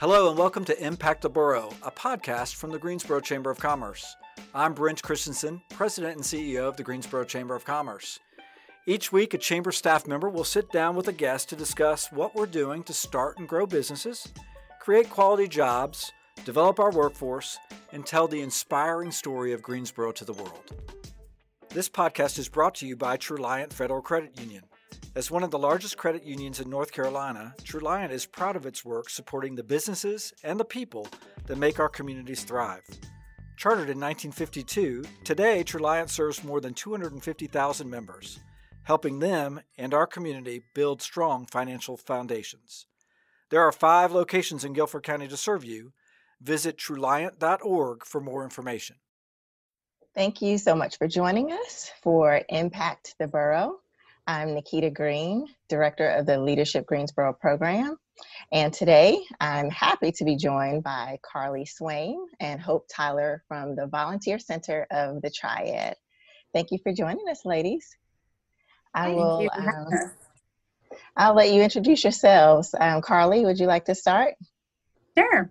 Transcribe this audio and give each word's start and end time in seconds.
Hello, 0.00 0.28
and 0.28 0.38
welcome 0.38 0.64
to 0.64 0.80
Impact 0.80 1.22
the 1.22 1.28
Borough, 1.28 1.74
a 1.82 1.90
podcast 1.90 2.54
from 2.54 2.70
the 2.70 2.78
Greensboro 2.78 3.18
Chamber 3.18 3.50
of 3.50 3.58
Commerce. 3.58 4.14
I'm 4.54 4.72
Brent 4.72 5.02
Christensen, 5.02 5.60
President 5.70 6.14
and 6.14 6.22
CEO 6.22 6.68
of 6.68 6.76
the 6.76 6.84
Greensboro 6.84 7.24
Chamber 7.24 7.56
of 7.56 7.64
Commerce. 7.64 8.20
Each 8.86 9.10
week, 9.10 9.34
a 9.34 9.38
Chamber 9.38 9.72
staff 9.72 10.06
member 10.06 10.28
will 10.28 10.44
sit 10.44 10.70
down 10.70 10.94
with 10.94 11.08
a 11.08 11.12
guest 11.12 11.48
to 11.48 11.56
discuss 11.56 12.12
what 12.12 12.36
we're 12.36 12.46
doing 12.46 12.84
to 12.84 12.92
start 12.92 13.38
and 13.38 13.48
grow 13.48 13.66
businesses, 13.66 14.28
create 14.78 15.10
quality 15.10 15.48
jobs, 15.48 16.12
develop 16.44 16.78
our 16.78 16.92
workforce, 16.92 17.58
and 17.90 18.06
tell 18.06 18.28
the 18.28 18.40
inspiring 18.40 19.10
story 19.10 19.52
of 19.52 19.62
Greensboro 19.62 20.12
to 20.12 20.24
the 20.24 20.32
world. 20.32 20.76
This 21.70 21.88
podcast 21.88 22.38
is 22.38 22.48
brought 22.48 22.76
to 22.76 22.86
you 22.86 22.94
by 22.94 23.16
Truliant 23.16 23.72
Federal 23.72 24.00
Credit 24.00 24.38
Union. 24.38 24.62
As 25.14 25.30
one 25.30 25.42
of 25.42 25.50
the 25.50 25.58
largest 25.58 25.96
credit 25.96 26.24
unions 26.24 26.60
in 26.60 26.70
North 26.70 26.92
Carolina, 26.92 27.54
Truliant 27.62 28.10
is 28.10 28.26
proud 28.26 28.56
of 28.56 28.66
its 28.66 28.84
work 28.84 29.10
supporting 29.10 29.54
the 29.54 29.64
businesses 29.64 30.32
and 30.44 30.60
the 30.60 30.64
people 30.64 31.08
that 31.46 31.58
make 31.58 31.80
our 31.80 31.88
communities 31.88 32.44
thrive. 32.44 32.84
Chartered 33.56 33.90
in 33.90 33.98
1952, 33.98 35.04
today 35.24 35.64
Truliant 35.64 36.08
serves 36.08 36.44
more 36.44 36.60
than 36.60 36.74
250,000 36.74 37.90
members, 37.90 38.38
helping 38.84 39.18
them 39.18 39.60
and 39.76 39.92
our 39.92 40.06
community 40.06 40.62
build 40.74 41.02
strong 41.02 41.46
financial 41.46 41.96
foundations. 41.96 42.86
There 43.50 43.62
are 43.62 43.72
five 43.72 44.12
locations 44.12 44.64
in 44.64 44.74
Guilford 44.74 45.02
County 45.02 45.26
to 45.28 45.36
serve 45.36 45.64
you. 45.64 45.92
Visit 46.40 46.78
truliant.org 46.78 48.04
for 48.04 48.20
more 48.20 48.44
information. 48.44 48.96
Thank 50.14 50.40
you 50.42 50.58
so 50.58 50.74
much 50.74 50.98
for 50.98 51.08
joining 51.08 51.52
us 51.52 51.90
for 52.02 52.42
Impact 52.48 53.14
the 53.18 53.26
Borough. 53.26 53.80
I'm 54.28 54.48
Niketa 54.48 54.92
Greene, 54.92 55.46
Director 55.70 56.06
of 56.06 56.26
the 56.26 56.38
Leadership 56.38 56.84
Greensboro 56.84 57.32
Program. 57.32 57.96
And 58.52 58.74
today 58.74 59.22
I'm 59.40 59.70
happy 59.70 60.12
to 60.12 60.24
be 60.26 60.36
joined 60.36 60.84
by 60.84 61.18
Carley 61.22 61.64
Swaim 61.64 62.26
and 62.38 62.60
Hope 62.60 62.86
Tyler 62.94 63.42
from 63.48 63.74
the 63.74 63.86
Volunteer 63.86 64.38
Center 64.38 64.86
of 64.90 65.22
the 65.22 65.30
Triad. 65.30 65.94
Thank 66.52 66.72
you 66.72 66.78
for 66.82 66.92
joining 66.92 67.26
us, 67.30 67.46
ladies. 67.46 67.96
I 68.94 69.06
Thank 69.06 69.16
will. 69.16 69.50
Um, 69.50 69.86
I'll 71.16 71.34
let 71.34 71.50
you 71.50 71.62
introduce 71.62 72.04
yourselves. 72.04 72.74
Um, 72.78 73.00
Carley, 73.00 73.46
would 73.46 73.58
you 73.58 73.66
like 73.66 73.86
to 73.86 73.94
start? 73.94 74.34
Sure. 75.16 75.50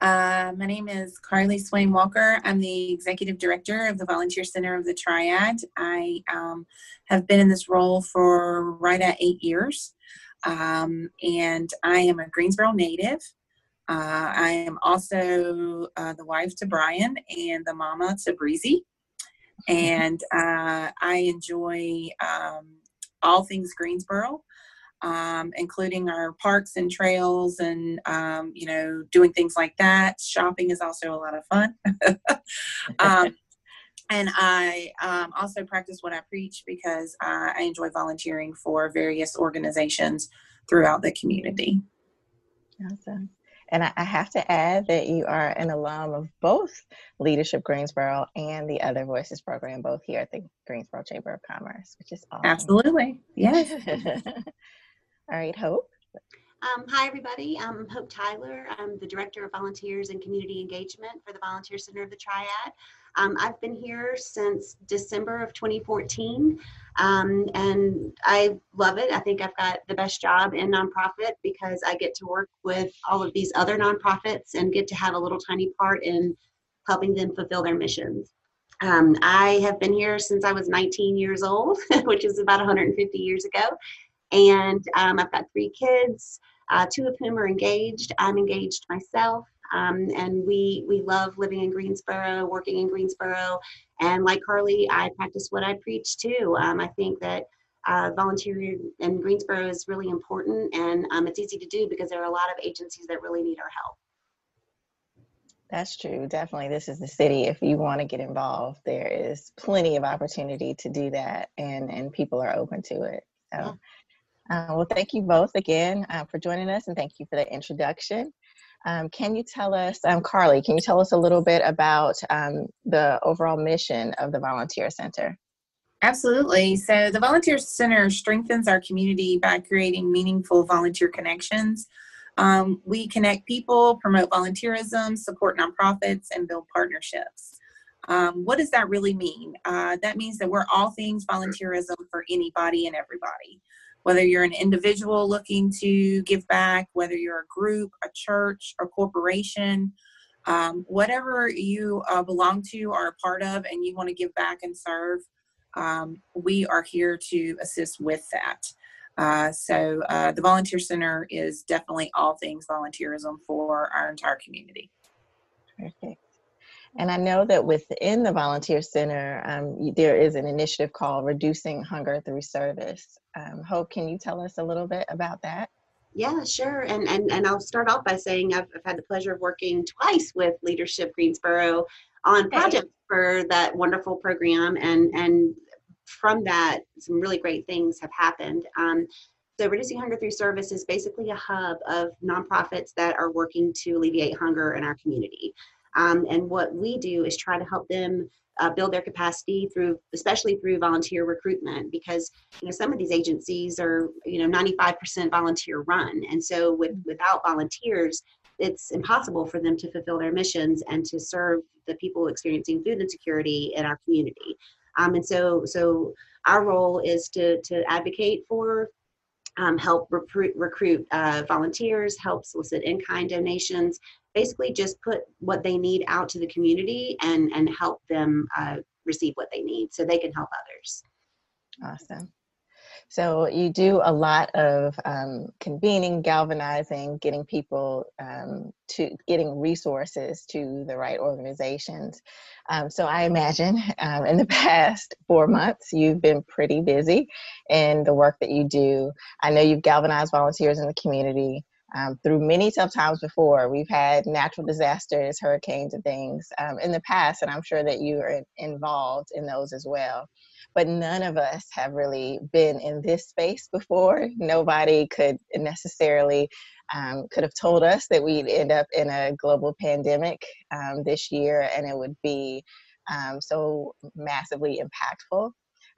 Uh, 0.00 0.52
my 0.56 0.66
name 0.66 0.88
is 0.88 1.18
Carley 1.18 1.58
Swaim 1.58 1.90
Walker. 1.90 2.40
I'm 2.44 2.60
the 2.60 2.92
executive 2.92 3.38
director 3.38 3.86
of 3.86 3.98
the 3.98 4.04
Volunteer 4.04 4.44
Center 4.44 4.76
of 4.76 4.84
the 4.84 4.94
Triad. 4.94 5.56
I 5.76 6.22
um, 6.32 6.66
have 7.06 7.26
been 7.26 7.40
in 7.40 7.48
this 7.48 7.68
role 7.68 8.02
for 8.02 8.72
right 8.74 9.00
at 9.00 9.16
eight 9.20 9.42
years, 9.42 9.94
um, 10.44 11.10
and 11.22 11.68
I 11.82 11.98
am 11.98 12.20
a 12.20 12.28
Greensboro 12.28 12.70
native. 12.70 13.18
Uh, 13.88 14.32
I 14.36 14.50
am 14.68 14.78
also 14.82 15.88
uh, 15.96 16.12
the 16.12 16.24
wife 16.24 16.54
to 16.56 16.66
Brian 16.66 17.16
and 17.36 17.66
the 17.66 17.74
mama 17.74 18.16
to 18.24 18.34
Breezy, 18.34 18.84
and 19.66 20.22
uh, 20.32 20.90
I 21.00 21.24
enjoy 21.26 22.08
um, 22.24 22.68
all 23.24 23.42
things 23.42 23.74
Greensboro 23.74 24.44
um, 25.02 25.52
including 25.56 26.08
our 26.08 26.32
parks 26.32 26.72
and 26.76 26.90
trails 26.90 27.58
and 27.58 28.00
um, 28.06 28.52
you 28.54 28.66
know 28.66 29.04
doing 29.12 29.32
things 29.32 29.54
like 29.56 29.76
that. 29.78 30.20
Shopping 30.20 30.70
is 30.70 30.80
also 30.80 31.14
a 31.14 31.16
lot 31.16 31.34
of 31.36 31.44
fun. 31.46 31.74
Um, 32.98 33.34
and 34.10 34.30
i 34.36 34.90
um, 35.02 35.34
also 35.38 35.64
practice 35.64 35.98
what 36.00 36.14
i 36.14 36.20
preach 36.30 36.62
because 36.66 37.14
uh, 37.22 37.52
i 37.54 37.60
enjoy 37.60 37.90
volunteering 37.90 38.54
for 38.54 38.90
various 38.90 39.36
organizations 39.36 40.30
throughout 40.68 41.02
the 41.02 41.12
community. 41.12 41.80
Awesome. 42.84 43.30
And 43.70 43.84
I, 43.84 43.92
I 43.96 44.04
have 44.04 44.30
to 44.30 44.50
add 44.50 44.86
that 44.86 45.08
you 45.08 45.26
are 45.26 45.48
an 45.50 45.70
alum 45.70 46.14
of 46.14 46.28
both 46.40 46.70
Leadership 47.18 47.62
Greensboro 47.64 48.26
and 48.34 48.68
the 48.68 48.80
Other 48.80 49.04
Voices 49.04 49.42
program, 49.42 49.82
both 49.82 50.02
here 50.06 50.20
at 50.20 50.30
the 50.30 50.42
Greensboro 50.66 51.02
Chamber 51.02 51.34
of 51.34 51.40
Commerce, 51.42 51.96
which 51.98 52.12
is 52.12 52.24
awesome. 52.30 52.46
absolutely. 52.46 53.20
Yes 53.34 53.70
All 55.30 55.38
right, 55.38 55.54
Hope. 55.54 55.90
Um, 56.62 56.86
hi, 56.88 57.06
everybody. 57.06 57.58
I'm 57.60 57.86
Hope 57.90 58.08
Tyler. 58.08 58.66
I'm 58.78 58.98
the 58.98 59.06
Director 59.06 59.44
of 59.44 59.50
Volunteers 59.50 60.08
and 60.08 60.22
Community 60.22 60.62
Engagement 60.62 61.22
for 61.22 61.34
the 61.34 61.38
Volunteer 61.38 61.76
Center 61.76 62.02
of 62.02 62.08
the 62.08 62.16
Triad. 62.16 62.72
Um, 63.16 63.36
I've 63.38 63.60
been 63.60 63.74
here 63.74 64.16
since 64.16 64.76
December 64.86 65.42
of 65.42 65.52
2014, 65.52 66.58
um, 66.96 67.44
and 67.52 68.16
I 68.24 68.56
love 68.74 68.96
it. 68.96 69.12
I 69.12 69.20
think 69.20 69.42
I've 69.42 69.56
got 69.58 69.80
the 69.86 69.94
best 69.94 70.22
job 70.22 70.54
in 70.54 70.70
nonprofit 70.70 71.32
because 71.42 71.82
I 71.86 71.94
get 71.96 72.14
to 72.14 72.26
work 72.26 72.48
with 72.64 72.90
all 73.06 73.22
of 73.22 73.34
these 73.34 73.52
other 73.54 73.76
nonprofits 73.76 74.54
and 74.54 74.72
get 74.72 74.88
to 74.88 74.94
have 74.94 75.12
a 75.12 75.18
little 75.18 75.38
tiny 75.38 75.68
part 75.78 76.02
in 76.04 76.34
helping 76.86 77.12
them 77.12 77.34
fulfill 77.34 77.62
their 77.62 77.76
missions. 77.76 78.32
Um, 78.80 79.16
I 79.22 79.58
have 79.62 79.80
been 79.80 79.92
here 79.92 80.18
since 80.18 80.44
I 80.44 80.52
was 80.52 80.68
19 80.68 81.16
years 81.16 81.42
old, 81.42 81.78
which 82.04 82.24
is 82.24 82.38
about 82.38 82.60
150 82.60 83.18
years 83.18 83.44
ago. 83.44 83.76
And 84.32 84.84
um, 84.96 85.18
I've 85.18 85.32
got 85.32 85.44
three 85.52 85.70
kids, 85.70 86.40
uh, 86.70 86.86
two 86.92 87.06
of 87.06 87.16
whom 87.18 87.38
are 87.38 87.48
engaged. 87.48 88.12
I'm 88.18 88.38
engaged 88.38 88.86
myself. 88.88 89.46
Um, 89.74 90.08
and 90.16 90.46
we 90.46 90.84
we 90.88 91.02
love 91.02 91.36
living 91.36 91.62
in 91.62 91.70
Greensboro, 91.70 92.46
working 92.46 92.78
in 92.78 92.88
Greensboro, 92.88 93.58
and 94.00 94.24
like 94.24 94.40
Carley, 94.44 94.88
I 94.90 95.10
practice 95.16 95.48
what 95.50 95.62
I 95.62 95.74
preach 95.74 96.16
too. 96.16 96.56
Um, 96.58 96.80
I 96.80 96.88
think 96.88 97.20
that 97.20 97.44
uh, 97.86 98.10
volunteering 98.16 98.90
in 98.98 99.20
Greensboro 99.20 99.68
is 99.68 99.86
really 99.88 100.08
important, 100.08 100.74
and 100.74 101.06
um, 101.12 101.26
it's 101.26 101.38
easy 101.38 101.58
to 101.58 101.66
do 101.66 101.86
because 101.88 102.08
there 102.08 102.22
are 102.22 102.28
a 102.28 102.30
lot 102.30 102.50
of 102.50 102.64
agencies 102.64 103.06
that 103.08 103.22
really 103.22 103.42
need 103.42 103.58
our 103.58 103.70
help. 103.82 103.96
That's 105.70 105.98
true. 105.98 106.26
Definitely, 106.26 106.68
this 106.68 106.88
is 106.88 106.98
the 106.98 107.08
city. 107.08 107.44
If 107.44 107.60
you 107.60 107.76
want 107.76 108.00
to 108.00 108.06
get 108.06 108.20
involved, 108.20 108.80
there 108.86 109.06
is 109.06 109.52
plenty 109.58 109.96
of 109.96 110.04
opportunity 110.04 110.76
to 110.76 110.88
do 110.88 111.10
that, 111.10 111.50
and 111.58 111.90
and 111.90 112.10
people 112.10 112.40
are 112.40 112.56
open 112.56 112.82
to 112.84 113.02
it. 113.02 113.24
So. 113.52 113.60
Yeah. 113.60 113.72
Uh, 114.50 114.66
well, 114.70 114.86
thank 114.90 115.12
you 115.12 115.22
both 115.22 115.50
again 115.54 116.06
uh, 116.10 116.24
for 116.24 116.38
joining 116.38 116.70
us 116.70 116.88
and 116.88 116.96
thank 116.96 117.12
you 117.18 117.26
for 117.28 117.36
the 117.36 117.46
introduction. 117.52 118.32
Um, 118.86 119.08
can 119.10 119.34
you 119.36 119.42
tell 119.42 119.74
us, 119.74 119.98
um, 120.04 120.22
Carley, 120.22 120.62
can 120.62 120.76
you 120.76 120.80
tell 120.80 121.00
us 121.00 121.12
a 121.12 121.16
little 121.16 121.42
bit 121.42 121.62
about 121.64 122.14
um, 122.30 122.66
the 122.84 123.18
overall 123.22 123.56
mission 123.56 124.14
of 124.14 124.32
the 124.32 124.38
Volunteer 124.38 124.88
Center? 124.88 125.36
Absolutely. 126.00 126.76
So, 126.76 127.10
the 127.10 127.18
Volunteer 127.18 127.58
Center 127.58 128.08
strengthens 128.08 128.68
our 128.68 128.80
community 128.80 129.38
by 129.38 129.58
creating 129.58 130.10
meaningful 130.10 130.64
volunteer 130.64 131.08
connections. 131.08 131.88
Um, 132.38 132.80
we 132.84 133.08
connect 133.08 133.46
people, 133.46 133.96
promote 133.96 134.30
volunteerism, 134.30 135.18
support 135.18 135.58
nonprofits, 135.58 136.26
and 136.32 136.46
build 136.46 136.66
partnerships. 136.72 137.56
Um, 138.06 138.44
what 138.44 138.58
does 138.58 138.70
that 138.70 138.88
really 138.88 139.12
mean? 139.12 139.54
Uh, 139.64 139.96
that 140.02 140.16
means 140.16 140.38
that 140.38 140.48
we're 140.48 140.64
all 140.72 140.92
things 140.92 141.26
volunteerism 141.26 141.96
for 142.10 142.24
anybody 142.30 142.86
and 142.86 142.94
everybody 142.94 143.60
whether 144.08 144.24
you're 144.24 144.42
an 144.42 144.54
individual 144.54 145.28
looking 145.28 145.70
to 145.70 146.22
give 146.22 146.48
back, 146.48 146.88
whether 146.94 147.12
you're 147.14 147.40
a 147.40 147.46
group, 147.46 147.90
a 148.02 148.08
church, 148.14 148.74
a 148.80 148.86
corporation, 148.86 149.92
um, 150.46 150.82
whatever 150.88 151.46
you 151.50 152.02
uh, 152.08 152.22
belong 152.22 152.62
to 152.62 152.84
or 152.84 152.96
are 153.04 153.08
a 153.08 153.12
part 153.22 153.42
of, 153.42 153.66
and 153.66 153.84
you 153.84 153.94
want 153.94 154.08
to 154.08 154.14
give 154.14 154.34
back 154.34 154.60
and 154.62 154.74
serve, 154.74 155.20
um, 155.76 156.22
we 156.34 156.64
are 156.68 156.82
here 156.82 157.18
to 157.28 157.54
assist 157.60 158.00
with 158.00 158.24
that. 158.32 158.62
Uh, 159.18 159.52
so 159.52 160.00
uh, 160.08 160.32
the 160.32 160.40
Volunteer 160.40 160.78
Center 160.78 161.26
is 161.28 161.62
definitely 161.62 162.10
all 162.14 162.38
things 162.38 162.66
volunteerism 162.66 163.34
for 163.46 163.94
our 163.94 164.08
entire 164.08 164.38
community. 164.42 164.90
Perfect. 165.78 166.27
And 166.96 167.10
I 167.10 167.16
know 167.16 167.44
that 167.44 167.64
within 167.64 168.22
the 168.22 168.32
Volunteer 168.32 168.82
Center, 168.82 169.42
um, 169.46 169.92
there 169.94 170.16
is 170.16 170.34
an 170.34 170.46
initiative 170.46 170.92
called 170.92 171.24
Reducing 171.24 171.82
Hunger 171.82 172.20
Through 172.24 172.42
Service. 172.42 173.18
Um, 173.36 173.62
Hope, 173.62 173.90
can 173.90 174.08
you 174.08 174.18
tell 174.18 174.40
us 174.40 174.58
a 174.58 174.62
little 174.62 174.86
bit 174.86 175.04
about 175.08 175.42
that? 175.42 175.70
Yeah, 176.14 176.42
sure. 176.42 176.80
And 176.80 177.06
and 177.08 177.30
and 177.30 177.46
I'll 177.46 177.60
start 177.60 177.88
off 177.90 178.04
by 178.04 178.16
saying 178.16 178.54
I've, 178.54 178.66
I've 178.74 178.84
had 178.84 178.98
the 178.98 179.02
pleasure 179.02 179.34
of 179.34 179.40
working 179.40 179.84
twice 179.84 180.32
with 180.34 180.54
Leadership 180.62 181.12
Greensboro 181.14 181.84
on 182.24 182.50
projects 182.50 182.88
for 183.06 183.44
that 183.50 183.76
wonderful 183.76 184.16
program, 184.16 184.76
and 184.80 185.10
and 185.14 185.54
from 186.06 186.42
that, 186.44 186.80
some 186.98 187.20
really 187.20 187.38
great 187.38 187.66
things 187.66 188.00
have 188.00 188.10
happened. 188.16 188.66
Um, 188.78 189.06
so, 189.60 189.68
Reducing 189.68 189.98
Hunger 189.98 190.16
Through 190.16 190.30
Service 190.30 190.72
is 190.72 190.84
basically 190.84 191.30
a 191.30 191.36
hub 191.36 191.78
of 191.88 192.10
nonprofits 192.24 192.94
that 192.94 193.16
are 193.18 193.30
working 193.30 193.72
to 193.82 193.92
alleviate 193.92 194.36
hunger 194.38 194.74
in 194.74 194.84
our 194.84 194.94
community. 194.96 195.52
Um, 195.98 196.24
and 196.30 196.48
what 196.48 196.72
we 196.72 196.96
do 196.96 197.24
is 197.24 197.36
try 197.36 197.58
to 197.58 197.64
help 197.64 197.86
them 197.88 198.30
uh, 198.60 198.70
build 198.70 198.92
their 198.92 199.02
capacity 199.02 199.68
through, 199.74 199.98
especially 200.14 200.56
through 200.56 200.78
volunteer 200.78 201.24
recruitment, 201.24 201.90
because 201.92 202.30
you 202.60 202.66
know 202.66 202.72
some 202.72 202.92
of 202.92 202.98
these 202.98 203.10
agencies 203.12 203.78
are 203.78 204.08
you 204.24 204.46
know 204.46 204.58
95% 204.58 205.30
volunteer 205.30 205.80
run, 205.82 206.22
and 206.30 206.42
so 206.42 206.72
with 206.72 206.92
without 207.04 207.42
volunteers, 207.44 208.22
it's 208.58 208.92
impossible 208.92 209.44
for 209.44 209.60
them 209.60 209.76
to 209.76 209.90
fulfill 209.90 210.18
their 210.18 210.32
missions 210.32 210.82
and 210.88 211.04
to 211.04 211.20
serve 211.20 211.60
the 211.86 211.94
people 211.96 212.28
experiencing 212.28 212.82
food 212.84 213.00
insecurity 213.00 213.72
in 213.76 213.84
our 213.84 213.98
community. 214.04 214.56
Um, 214.98 215.14
and 215.14 215.24
so, 215.24 215.62
so 215.64 216.12
our 216.46 216.64
role 216.64 217.00
is 217.04 217.28
to 217.30 217.60
to 217.62 217.82
advocate 217.90 218.44
for 218.48 218.88
um, 219.58 219.76
help 219.76 220.06
recruit, 220.10 220.52
recruit 220.56 221.06
uh, 221.10 221.42
volunteers, 221.46 222.16
help 222.18 222.44
solicit 222.44 222.82
in-kind 222.84 223.28
donations, 223.28 223.98
basically 224.34 224.72
just 224.72 225.00
put 225.02 225.20
what 225.40 225.62
they 225.62 225.76
need 225.76 226.04
out 226.06 226.28
to 226.30 226.38
the 226.38 226.46
community 226.46 227.16
and, 227.22 227.50
and 227.54 227.68
help 227.76 228.00
them 228.08 228.46
uh, 228.56 228.76
receive 229.04 229.32
what 229.34 229.48
they 229.52 229.62
need 229.62 229.92
so 229.92 230.04
they 230.04 230.18
can 230.18 230.32
help 230.32 230.48
others. 230.64 231.02
Awesome. 231.84 232.32
So 233.08 233.48
you 233.48 233.70
do 233.70 234.00
a 234.02 234.12
lot 234.12 234.50
of 234.54 234.98
um, 235.04 235.48
convening, 235.60 236.22
galvanizing, 236.22 237.18
getting 237.18 237.44
people 237.44 238.06
um, 238.20 238.72
to 238.88 239.16
getting 239.26 239.60
resources 239.60 240.44
to 240.50 240.84
the 240.86 240.96
right 240.96 241.18
organizations. 241.20 242.20
Um, 242.68 242.90
so 242.90 243.06
I 243.06 243.22
imagine 243.24 243.82
um, 243.98 244.26
in 244.26 244.36
the 244.38 244.46
past 244.48 245.14
four 245.26 245.46
months 245.46 245.92
you've 245.92 246.22
been 246.22 246.42
pretty 246.44 246.80
busy 246.80 247.28
in 247.70 248.04
the 248.04 248.14
work 248.14 248.36
that 248.40 248.50
you 248.50 248.64
do. 248.64 249.12
I 249.42 249.50
know 249.50 249.60
you've 249.62 249.82
galvanized 249.82 250.32
volunteers 250.32 250.78
in 250.78 250.86
the 250.86 250.94
community. 250.94 251.64
Um, 251.96 252.18
through 252.22 252.40
many 252.46 252.70
tough 252.70 252.92
times 252.92 253.20
before. 253.20 253.70
We've 253.70 253.88
had 253.88 254.26
natural 254.26 254.66
disasters, 254.66 255.40
hurricanes, 255.40 255.94
and 255.94 256.04
things 256.04 256.48
um, 256.58 256.78
in 256.80 256.92
the 256.92 257.00
past, 257.00 257.40
and 257.40 257.50
I'm 257.50 257.62
sure 257.62 257.82
that 257.82 258.00
you 258.00 258.18
are 258.18 258.42
involved 258.58 259.30
in 259.34 259.46
those 259.46 259.72
as 259.72 259.86
well 259.88 260.28
but 260.74 260.86
none 260.86 261.22
of 261.22 261.36
us 261.36 261.66
have 261.70 261.92
really 261.92 262.38
been 262.52 262.80
in 262.80 263.02
this 263.02 263.28
space 263.28 263.68
before. 263.72 264.28
Nobody 264.36 265.06
could 265.06 265.38
necessarily 265.54 266.48
um, 266.94 267.26
could 267.30 267.42
have 267.42 267.54
told 267.60 267.82
us 267.82 268.06
that 268.08 268.22
we'd 268.22 268.48
end 268.48 268.72
up 268.72 268.86
in 268.92 269.10
a 269.10 269.34
global 269.36 269.76
pandemic 269.80 270.42
um, 270.70 271.02
this 271.04 271.30
year 271.30 271.68
and 271.76 271.86
it 271.86 271.96
would 271.96 272.16
be 272.22 272.62
um, 273.10 273.40
so 273.40 273.94
massively 274.14 274.80
impactful. 274.82 275.52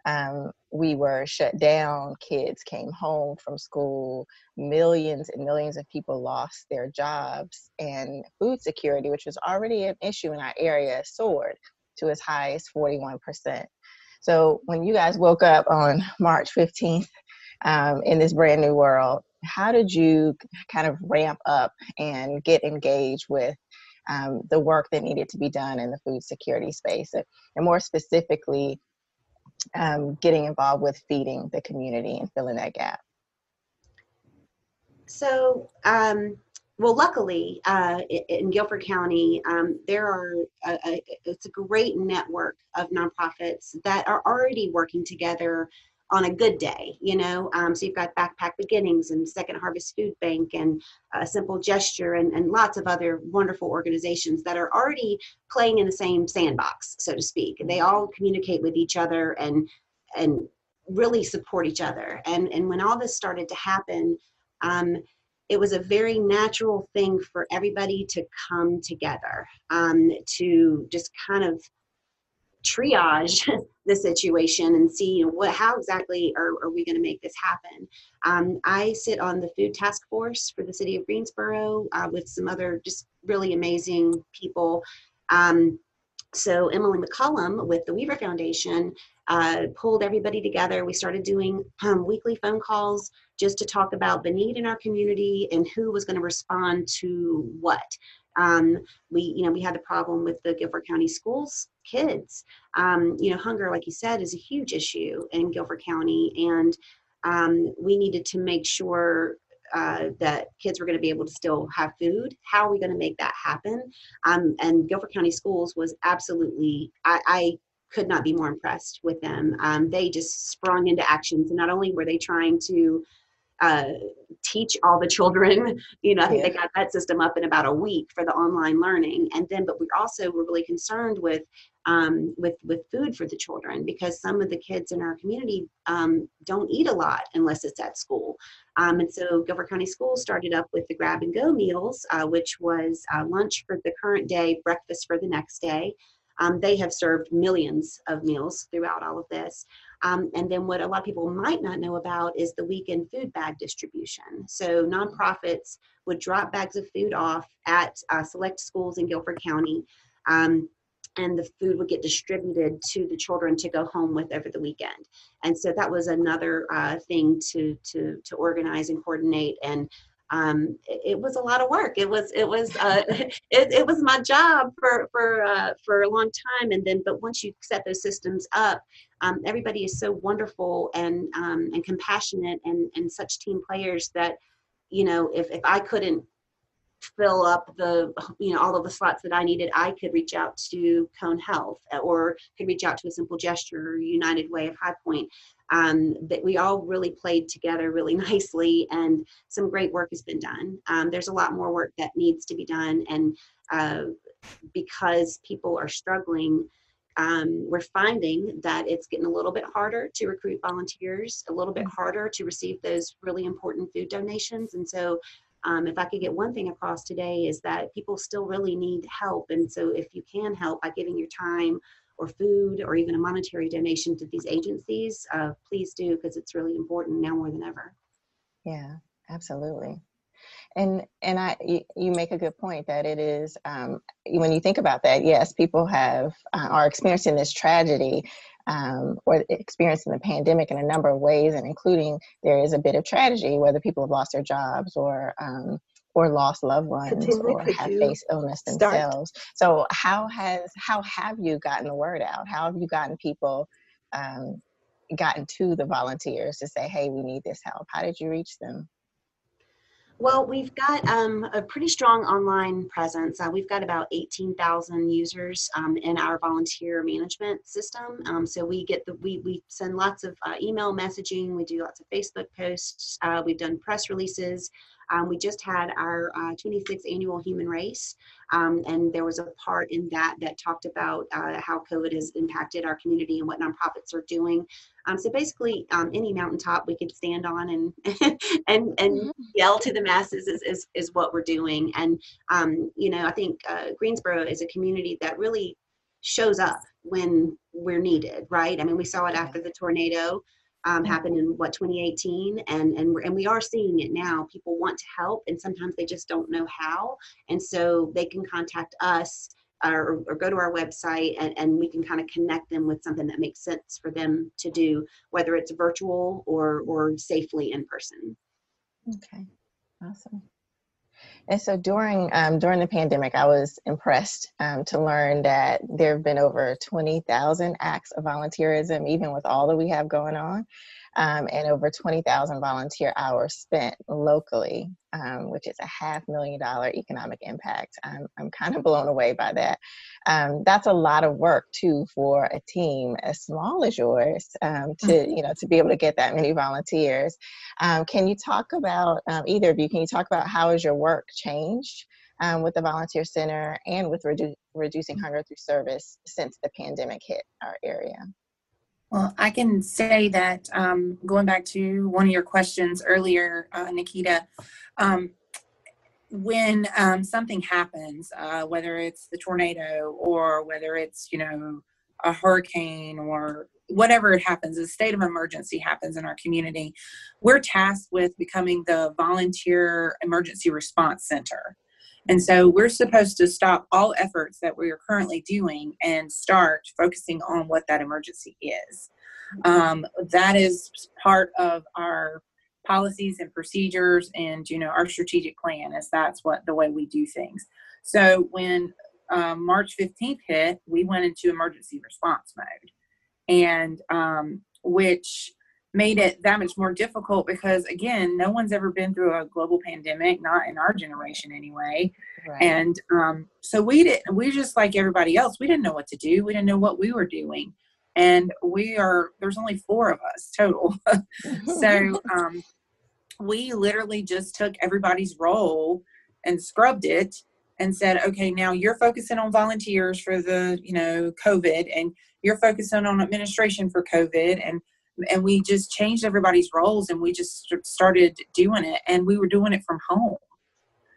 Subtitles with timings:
[0.06, 6.22] Um, we were shut down, kids came home from school, millions and millions of people
[6.22, 11.56] lost their jobs, and food security, which was already an issue in our area, soared
[11.98, 13.64] to as high as 41%.
[14.20, 17.08] So when you guys woke up on March 15th
[17.64, 20.36] um, in this brand new world, how did you
[20.70, 23.56] kind of ramp up and get engaged with
[24.08, 27.14] um, the work that needed to be done in the food security space?
[27.14, 28.78] And more specifically,
[29.74, 33.00] um, getting involved with feeding the community and filling that gap?
[35.06, 36.36] So, um,
[36.80, 38.00] well, luckily, uh,
[38.30, 40.32] in Guilford County, um, there are
[40.64, 45.68] a, a, it's a great network of nonprofits that are already working together
[46.10, 46.96] on a good day.
[47.02, 50.80] You know, um, so you've got Backpack Beginnings and Second Harvest Food Bank and
[51.14, 55.18] a Simple Gesture and, and lots of other wonderful organizations that are already
[55.52, 57.62] playing in the same sandbox, so to speak.
[57.68, 59.68] They all communicate with each other and
[60.16, 60.48] and
[60.88, 62.22] really support each other.
[62.24, 64.16] And and when all this started to happen.
[64.62, 64.96] Um,
[65.50, 71.44] it was a very natural thing for everybody to come together um, to just kind
[71.44, 71.60] of
[72.64, 73.50] triage
[73.86, 77.88] the situation and see what how exactly are, are we going to make this happen?
[78.24, 82.28] Um, i sit on the food task force for the city of greensboro uh, with
[82.28, 84.82] some other just really amazing people.
[85.30, 85.78] Um,
[86.32, 88.92] so emily mccullum with the weaver foundation
[89.30, 94.22] uh, pulled everybody together we started doing um, weekly phone calls just to talk about
[94.22, 97.96] the need in our community and who was going to respond to what.
[98.38, 98.76] Um,
[99.10, 102.44] we, you know, we had the problem with the Guilford County schools kids.
[102.76, 106.76] Um, you know, hunger, like you said, is a huge issue in Guilford County, and
[107.24, 109.36] um, we needed to make sure
[109.74, 112.34] uh, that kids were going to be able to still have food.
[112.42, 113.82] How are we going to make that happen?
[114.26, 117.52] Um, and Guilford County Schools was absolutely, I, I
[117.92, 119.56] could not be more impressed with them.
[119.60, 121.46] Um, they just sprung into action.
[121.46, 123.04] So not only were they trying to
[123.60, 123.84] uh,
[124.42, 125.80] teach all the children.
[126.02, 126.48] You know, I think yeah.
[126.48, 129.28] they got that system up in about a week for the online learning.
[129.34, 131.42] And then, but we also were really concerned with
[131.86, 135.68] um, with with food for the children because some of the kids in our community
[135.86, 138.36] um, don't eat a lot unless it's at school.
[138.78, 142.26] Um, and so Guilford County Schools started up with the grab and go meals, uh,
[142.26, 145.94] which was uh, lunch for the current day, breakfast for the next day.
[146.40, 149.66] Um, they have served millions of meals throughout all of this.
[150.02, 153.10] Um, and then what a lot of people might not know about is the weekend
[153.10, 154.48] food bag distribution.
[154.48, 159.84] So nonprofits would drop bags of food off at uh, select schools in Guilford County.
[160.28, 160.68] Um,
[161.16, 164.60] and the food would get distributed to the children to go home with over the
[164.60, 165.08] weekend.
[165.44, 169.56] And so that was another uh, thing to, to, to organize and coordinate.
[169.62, 169.90] And
[170.30, 171.94] um, it, it, was a lot of work.
[171.96, 176.08] It was it was uh, it, it was my job for for uh, for a
[176.08, 176.70] long time.
[176.70, 178.82] And then, but once you set those systems up,
[179.20, 184.34] um, everybody is so wonderful and um, and compassionate and and such team players that
[184.88, 186.24] you know if if I couldn't
[187.16, 190.34] fill up the you know all of the slots that I needed, I could reach
[190.34, 194.68] out to Cone Health or could reach out to a Simple Gesture or United Way
[194.68, 195.28] of High Point.
[195.72, 200.40] Um, that we all really played together really nicely, and some great work has been
[200.40, 200.78] done.
[200.88, 203.36] Um, there's a lot more work that needs to be done, and
[203.70, 204.02] uh,
[204.74, 206.68] because people are struggling.
[207.16, 211.74] Um, we're finding that it's getting a little bit harder to recruit volunteers, a little
[211.74, 211.92] bit mm.
[211.94, 214.74] harder to receive those really important food donations.
[214.74, 215.18] And so
[215.64, 219.04] um, if I could get one thing across today is that people still really need
[219.06, 219.46] help.
[219.50, 221.78] And so if you can help by giving your time
[222.18, 226.54] or food or even a monetary donation to these agencies, uh, please do because it's
[226.54, 227.94] really important now more than ever.
[228.64, 228.96] Yeah,
[229.28, 230.02] absolutely.
[230.76, 234.78] And and I you, make a good point that it is um, when you think
[234.78, 235.24] about that.
[235.24, 238.22] Yes, people have uh, are experiencing this tragedy,
[238.66, 242.78] um, or experiencing the pandemic in a number of ways, and including there is a
[242.78, 245.78] bit of tragedy, whether people have lost their jobs or um,
[246.14, 248.92] or lost loved ones or have faced illness start?
[248.92, 249.32] themselves.
[249.54, 252.48] So how has how have you gotten the word out?
[252.48, 253.68] How have you gotten people
[254.12, 254.60] um,
[255.16, 257.86] gotten to the volunteers to say, hey, we need this help?
[257.88, 258.88] How did you reach them?
[260.22, 263.40] Well, we've got um, a pretty strong online presence.
[263.40, 268.20] Uh, we've got about 18,000 users um, in our volunteer management system.
[268.26, 271.52] Um, so we get the we we send lots of uh, email messaging.
[271.56, 273.16] We do lots of Facebook posts.
[273.22, 274.70] Uh, we've done press releases.
[275.10, 278.16] Um, we just had our uh, 26th annual human race,
[278.52, 282.32] um, and there was a part in that that talked about uh, how COVID has
[282.34, 284.64] impacted our community and what nonprofits are doing.
[285.06, 289.92] Um, so basically, um, any mountaintop we could stand on and and and yell to
[289.92, 291.92] the masses is, is, is what we're doing.
[291.96, 295.76] And um, you know, I think uh, Greensboro is a community that really
[296.22, 298.80] shows up when we're needed, right?
[298.80, 300.42] I mean, we saw it after the tornado
[300.84, 304.46] um, happened in what 2018, and and we're, and we are seeing it now.
[304.52, 307.16] People want to help, and sometimes they just don't know how,
[307.48, 309.50] and so they can contact us
[309.84, 313.02] or, or go to our website and, and we can kind of connect them with
[313.02, 317.84] something that makes sense for them to do, whether it's virtual or or safely in
[317.86, 318.36] person.
[319.08, 319.46] Okay,
[320.04, 320.42] awesome.
[321.48, 326.14] And so during um, during the pandemic, I was impressed um, to learn that there
[326.14, 330.36] have been over twenty thousand acts of volunteerism, even with all that we have going
[330.36, 330.66] on,
[331.16, 336.60] um, and over twenty thousand volunteer hours spent locally, um, which is a half million
[336.60, 337.98] dollar economic impact.
[338.04, 339.78] I'm I'm kind of blown away by that.
[340.26, 344.94] Um, that's a lot of work too for a team as small as yours um,
[345.00, 347.36] to you know to be able to get that many volunteers.
[347.80, 349.88] Um, can you talk about um, either of you?
[349.88, 352.06] Can you talk about how has your work changed
[352.40, 357.20] um, with the volunteer center and with redu- reducing hunger through service since the pandemic
[357.26, 358.16] hit our area?
[359.10, 363.86] Well, I can say that um, going back to one of your questions earlier, uh,
[363.86, 364.46] Niketa,
[364.98, 365.30] um,
[366.30, 371.80] when um, something happens, uh, whether it's the tornado or whether it's, you know,
[372.22, 376.94] a hurricane or whatever it happens, a state of emergency happens in our community,
[377.40, 381.76] we're tasked with becoming the volunteer emergency response center.
[382.30, 386.82] And so we're supposed to stop all efforts that we are currently doing and start
[386.96, 389.10] focusing on what that emergency is.
[389.64, 392.44] Um, that is part of our
[392.86, 397.04] policies and procedures and you know our strategic plan is that's what the way we
[397.06, 397.66] do things
[398.02, 398.90] so when
[399.30, 402.90] um, march 15th hit we went into emergency response mode
[403.48, 405.52] and um, which
[405.92, 409.78] made it that much more difficult because again no one's ever been through a global
[409.84, 412.10] pandemic not in our generation anyway
[412.48, 412.62] Right.
[412.62, 414.34] and um, so we didn't.
[414.34, 416.98] we just like everybody else we didn't know what to do we didn't know what
[416.98, 417.74] we were doing
[418.16, 420.94] and we are there's only four of us total
[421.80, 422.62] so um,
[423.40, 426.02] we literally just took everybody's role
[426.46, 427.34] and scrubbed it
[427.78, 432.58] and said okay now you're focusing on volunteers for the you know covid and you're
[432.58, 434.80] focusing on administration for covid and
[435.30, 439.48] and we just changed everybody's roles and we just started doing it and we were
[439.48, 440.36] doing it from home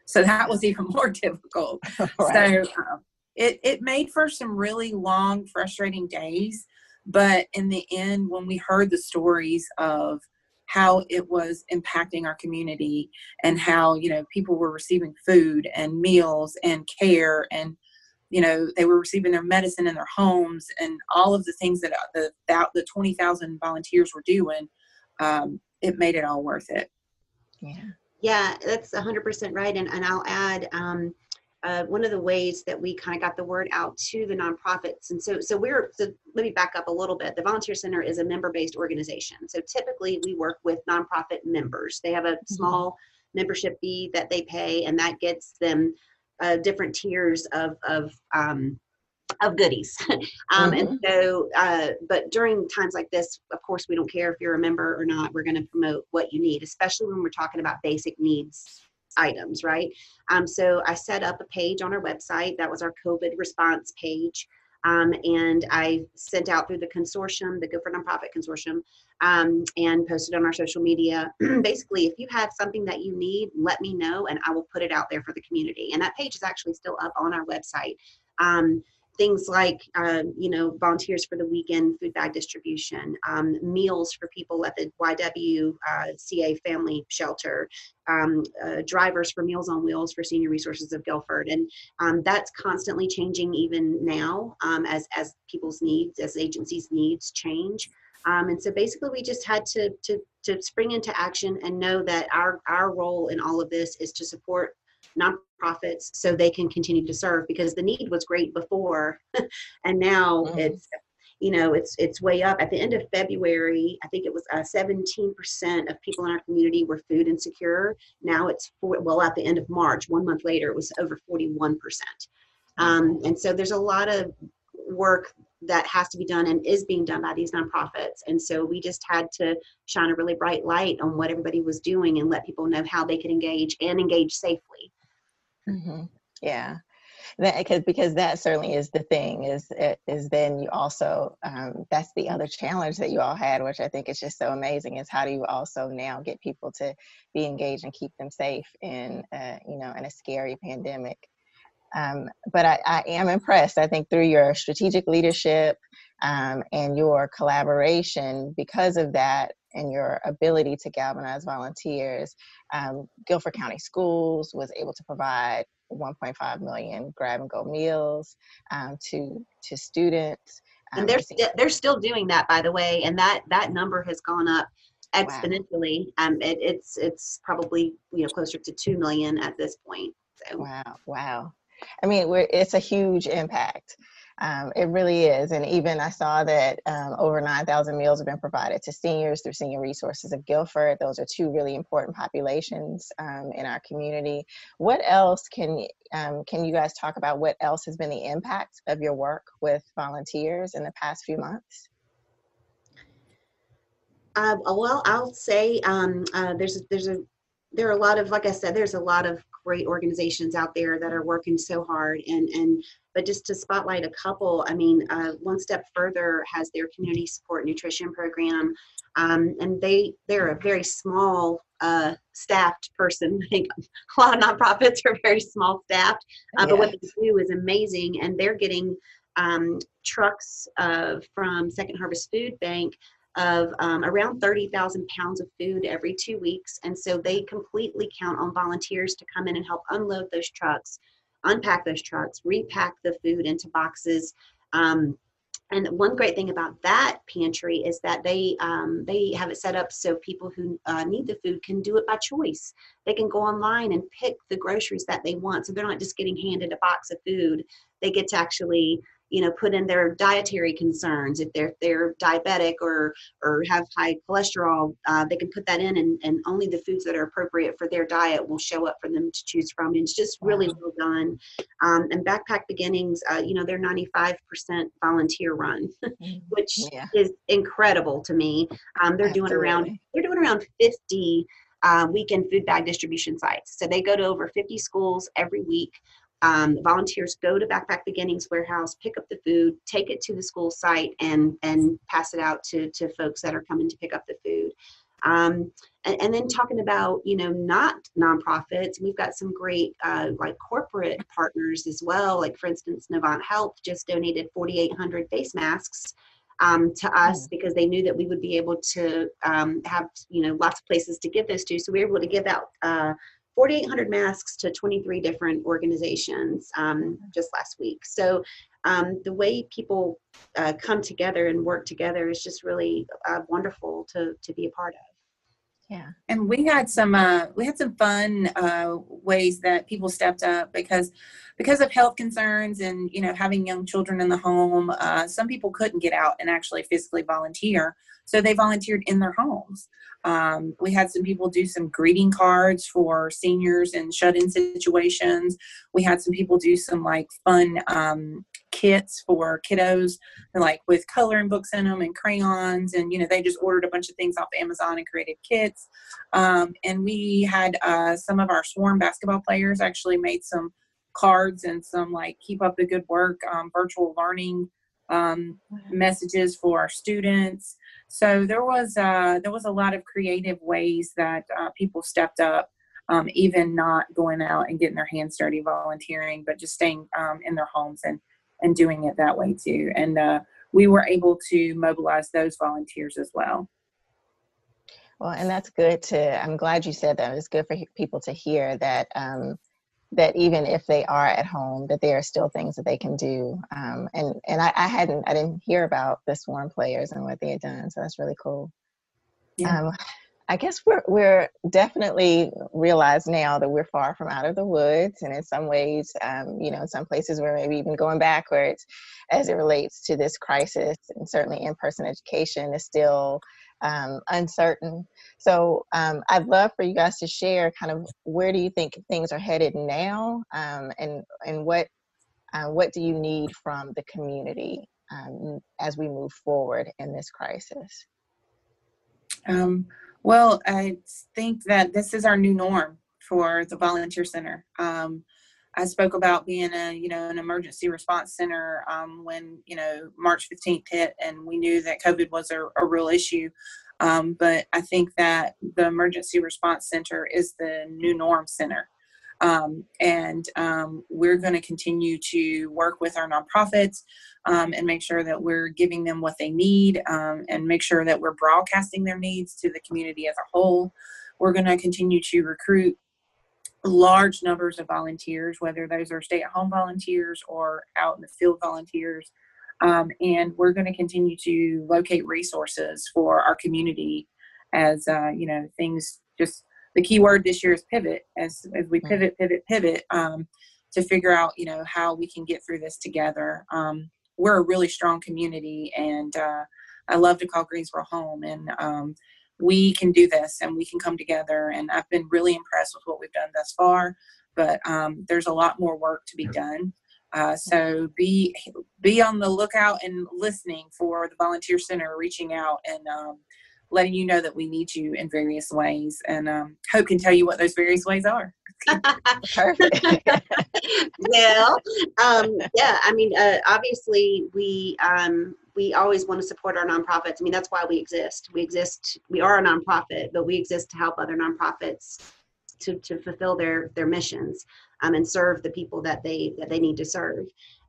[0.06, 1.80] so that was even more difficult
[2.20, 2.66] right.
[2.66, 3.00] so um,
[3.36, 6.66] it, it made for some really long, frustrating days.
[7.06, 10.20] But in the end, when we heard the stories of
[10.68, 13.10] how it was impacting our community
[13.44, 17.76] and how, you know, people were receiving food and meals and care and,
[18.34, 21.80] you know, they were receiving their medicine in their homes and all of the things
[21.82, 24.68] that uh, the, that the 20,000 volunteers were doing,
[25.20, 26.90] um, it made it all worth it.
[27.62, 27.76] yeah.
[28.22, 29.76] Yeah, that's 100% right.
[29.76, 31.14] And, and I'll add um,
[31.64, 34.34] uh, one of the ways that we kind of got the word out to the
[34.34, 35.12] nonprofits.
[35.12, 37.36] And so, so we're, so let me back up a little bit.
[37.36, 39.38] The Volunteer Center is a member based organization.
[39.48, 42.00] So typically we work with nonprofit members.
[42.02, 42.98] They have a small
[43.36, 45.94] membership fee that they pay, and that gets them
[46.42, 48.80] uh, different tiers of, of um,
[49.42, 49.96] of goodies.
[50.54, 54.40] um, And so, uh, but during times like this, of course, we don't care if
[54.40, 55.34] you're a member or not.
[55.34, 58.82] We're going to promote what you need, especially when we're talking about basic needs
[59.18, 59.92] items, right?
[60.30, 62.58] Um, so I set up a page on our website.
[62.58, 64.48] That was our COVID response page.
[64.86, 68.82] Um, and I sent out through the consortium, the Guilford Nonprofit Consortium,
[69.22, 71.34] um, and posted on our social media.
[71.62, 74.82] Basically, if you have something that you need, let me know and I will put
[74.82, 75.92] it out there for the community.
[75.94, 77.96] And that page is actually still up on our website.
[78.40, 78.84] Um,
[79.18, 84.28] things like um, you know volunteers for the weekend food bag distribution um, meals for
[84.30, 87.70] people at the ywca uh, family shelter
[88.10, 91.48] um, uh, drivers for meals on wheels for senior resources of guilford.
[91.48, 97.32] And um, that's constantly changing even now um, as as people's needs as agencies needs
[97.32, 97.90] change.
[98.26, 102.28] And so basically we just had to to to spring into action and know that
[102.34, 104.76] our our role in all of this is to support
[105.64, 109.20] nonprofits so they can continue to serve because the need was great before
[109.86, 110.60] and now mm-hmm.
[110.60, 110.88] it's
[111.40, 114.44] you know it's it's way up at the end of february i think it was
[114.54, 119.36] uh, 17% of people in our community were food insecure now it's for, well at
[119.36, 121.76] the end of march one month later it was over 41%
[122.78, 124.32] um, and so there's a lot of
[124.90, 125.34] work
[125.68, 128.22] that has to be done and is being done by these nonprofits.
[128.28, 129.56] And so we just had to
[129.86, 133.06] shine a really bright light on what everybody was doing and let people know how
[133.06, 134.92] they could engage and engage safely.
[135.70, 136.04] Mm-hmm.
[136.42, 136.78] Yeah.
[137.40, 139.72] That, because because that certainly is the thing is
[140.08, 143.88] is then you also um, that's the other challenge that you all had which I
[143.88, 146.94] think is just so amazing is how do you also now get people to
[147.34, 151.18] be engaged and keep them safe in uh, you know in a scary pandemic
[151.96, 155.78] um, but I, I, am impressed, I think, through your strategic leadership
[156.22, 162.36] um, and your collaboration because of that and your ability to galvanize volunteers.
[162.74, 168.36] Um, Guilford County Schools was able to provide 1.5 million grab and go meals
[168.72, 170.62] um, to, to students.
[170.94, 174.04] and um, they're, st- they're still doing that, by the way, and that, that number
[174.04, 174.68] has gone up
[175.14, 176.08] exponentially.
[176.18, 176.28] Wow.
[176.28, 180.14] Um, it, it's it's probably you know closer to two million at this point.
[180.48, 180.58] So.
[180.58, 180.96] Wow!
[181.06, 181.54] Wow!
[182.02, 183.98] I mean, it's a huge impact.
[184.44, 185.54] Um, it really is.
[185.54, 189.54] And even I saw that um, over 9,000 meals have been provided to seniors through
[189.54, 190.98] Senior Resources of Guilford.
[191.00, 194.44] Those are two really important populations um, in our community.
[194.80, 197.40] What else can, um, can you guys talk about?
[197.40, 201.38] What else has been the impact of your work with volunteers in the past few
[201.38, 201.88] months?
[204.36, 207.20] Uh, well, I'll say um, uh, there's there's a
[207.72, 210.74] there are a lot of like I said, there's a lot of great organizations out
[210.76, 212.84] there that are working so hard and and
[213.16, 217.26] but just to spotlight a couple i mean uh, one step further has their community
[217.26, 218.74] support nutrition program
[219.16, 223.40] um, and they they're a very small uh, staffed person.
[223.44, 226.26] I think a lot of nonprofits are very small staffed
[226.58, 228.96] uh, but what they do is amazing and they're getting
[229.36, 230.68] um, trucks
[231.34, 232.94] from second harvest food bank
[233.38, 236.80] of um, around 30,000 pounds of food every two weeks.
[236.84, 241.00] And so they completely count on volunteers to come in and help unload those trucks,
[241.44, 244.34] unpack those trucks, repack the food into boxes.
[244.74, 245.18] Um,
[245.72, 249.76] and one great thing about that pantry is that they um, they have it set
[249.76, 252.74] up so people who uh, need the food can do it by choice.
[253.06, 256.18] They can go online and pick the groceries that they want, so they're not just
[256.18, 257.64] getting handed a box of food.
[258.02, 259.02] They get to actually
[259.34, 264.16] you know put in their dietary concerns if they're they're diabetic or or have high
[264.30, 267.76] cholesterol uh, they can put that in and, and only the foods that are appropriate
[267.78, 270.72] for their diet will show up for them to choose from and it's just really
[270.80, 271.38] well done
[271.82, 274.36] um, and backpack beginnings uh, you know they're 95%
[275.04, 276.38] volunteer run mm-hmm.
[276.50, 277.08] which yeah.
[277.16, 278.68] is incredible to me
[279.04, 279.50] um, they're Absolutely.
[279.50, 281.48] doing around they're doing around 50
[281.82, 285.92] uh, weekend food bag distribution sites so they go to over 50 schools every week
[286.44, 290.44] um, volunteers go to Backpack Beginnings warehouse, pick up the food, take it to the
[290.44, 294.14] school site, and and pass it out to to folks that are coming to pick
[294.14, 294.72] up the food.
[295.26, 295.72] Um,
[296.04, 300.58] and, and, then talking about you know not nonprofits, we've got some great uh, like
[300.60, 302.42] corporate partners as well.
[302.42, 306.14] Like for instance, Novant Health just donated 4,800 face masks
[306.60, 307.52] um, to us mm.
[307.52, 310.88] because they knew that we would be able to um, have you know lots of
[310.88, 311.80] places to give those to.
[311.80, 313.14] So we were able to give out uh,
[313.56, 318.06] 4,800 masks to 23 different organizations um, just last week.
[318.06, 318.44] So
[318.86, 320.20] um, the way people
[320.58, 324.72] uh, come together and work together is just really uh, wonderful to, to be a
[324.72, 325.14] part of.
[325.90, 330.42] Yeah, and we had some uh, we had some fun uh, ways that people stepped
[330.42, 331.12] up because
[331.58, 334.90] because of health concerns and you know having young children in the home.
[335.00, 339.34] Uh, some people couldn't get out and actually physically volunteer, so they volunteered in their
[339.38, 339.88] homes.
[340.26, 345.58] Um, we had some people do some greeting cards for seniors in shut-in situations.
[345.94, 350.14] We had some people do some like fun um, kits for kiddos,
[350.56, 353.90] like with coloring books in them and crayons, and you know they just ordered a
[353.90, 355.88] bunch of things off Amazon and created kits.
[356.32, 360.72] Um, and we had uh, some of our swarm basketball players actually made some
[361.14, 364.70] cards and some like keep up the good work um, virtual learning
[365.10, 365.60] um,
[365.92, 367.78] messages for our students.
[368.08, 372.40] So there was uh, there was a lot of creative ways that uh, people stepped
[372.40, 372.70] up,
[373.10, 377.40] um, even not going out and getting their hands dirty volunteering, but just staying um,
[377.46, 378.20] in their homes and
[378.62, 379.92] and doing it that way too.
[379.96, 380.40] And uh,
[380.72, 383.70] we were able to mobilize those volunteers as well.
[385.20, 387.38] Well, and that's good to, I'm glad you said that.
[387.38, 389.58] It's good for people to hear that, um,
[390.16, 393.16] that even if they are at home, that there are still things that they can
[393.16, 393.60] do.
[393.76, 397.40] Um, and and I, I, hadn't, I didn't hear about the swarm players and what
[397.40, 397.90] they had done.
[397.90, 398.72] So that's really cool.
[399.58, 399.88] Yeah.
[399.88, 399.94] Um,
[400.50, 405.22] I guess we're we're definitely realize now that we're far from out of the woods,
[405.22, 408.86] and in some ways, um, you know, in some places we're maybe even going backwards
[409.32, 413.40] as it relates to this crisis, and certainly in-person education is still
[413.84, 415.06] um, uncertain.
[415.38, 418.98] So um, I'd love for you guys to share kind of where do you think
[419.10, 421.88] things are headed now, um, and and what
[422.54, 427.30] uh, what do you need from the community um, as we move forward in this
[427.30, 428.06] crisis?
[429.48, 429.88] Um,
[430.24, 430.98] well, I
[431.36, 434.66] think that this is our new norm for the volunteer center.
[435.76, 440.10] I spoke about being a you know an emergency response center um, when you know
[440.18, 443.50] March 15th hit, and we knew that COVID was a, a real issue.
[444.00, 448.90] Um, but I think that the emergency response center is the new norm center.
[449.42, 454.04] Um, and um, we're going to continue to work with our nonprofits
[454.46, 458.06] um, and make sure that we're giving them what they need um, and make sure
[458.06, 460.94] that we're broadcasting their needs to the community as a whole.
[461.40, 462.98] We're going to continue to recruit
[463.84, 468.28] large numbers of volunteers, whether those are stay at home volunteers or out in the
[468.28, 469.32] field volunteers.
[469.82, 474.28] Um, and we're going to continue to locate resources for our community
[474.74, 476.64] as, uh, you know, things just
[476.96, 480.48] the key word this year is pivot as, as we pivot, pivot, pivot um,
[480.94, 483.66] to figure out, you know, how we can get through this together.
[483.72, 486.64] Um, we're a really strong community and uh,
[487.10, 489.16] I love to call Greensboro home and um,
[489.60, 493.04] we can do this and we can come together and I've been really impressed with
[493.06, 494.16] what we've done thus far
[494.56, 496.94] but um, there's a lot more work to be done
[497.34, 498.56] uh, so be
[499.02, 503.38] be on the lookout and listening for the volunteer center reaching out and um,
[503.94, 506.22] letting you know that we need you in various ways.
[506.28, 508.54] And um, Hope can tell you what those various ways are.
[509.54, 510.02] Perfect.
[511.20, 511.78] well,
[512.22, 517.38] um, yeah, I mean, uh, obviously, we um, we always want to support our nonprofits.
[517.40, 518.50] I mean, that's why we exist.
[518.54, 519.18] We exist.
[519.30, 522.20] We are a nonprofit, but we exist to help other nonprofits
[522.80, 524.66] to, to fulfill their their missions
[525.02, 527.46] um, and serve the people that they that they need to serve.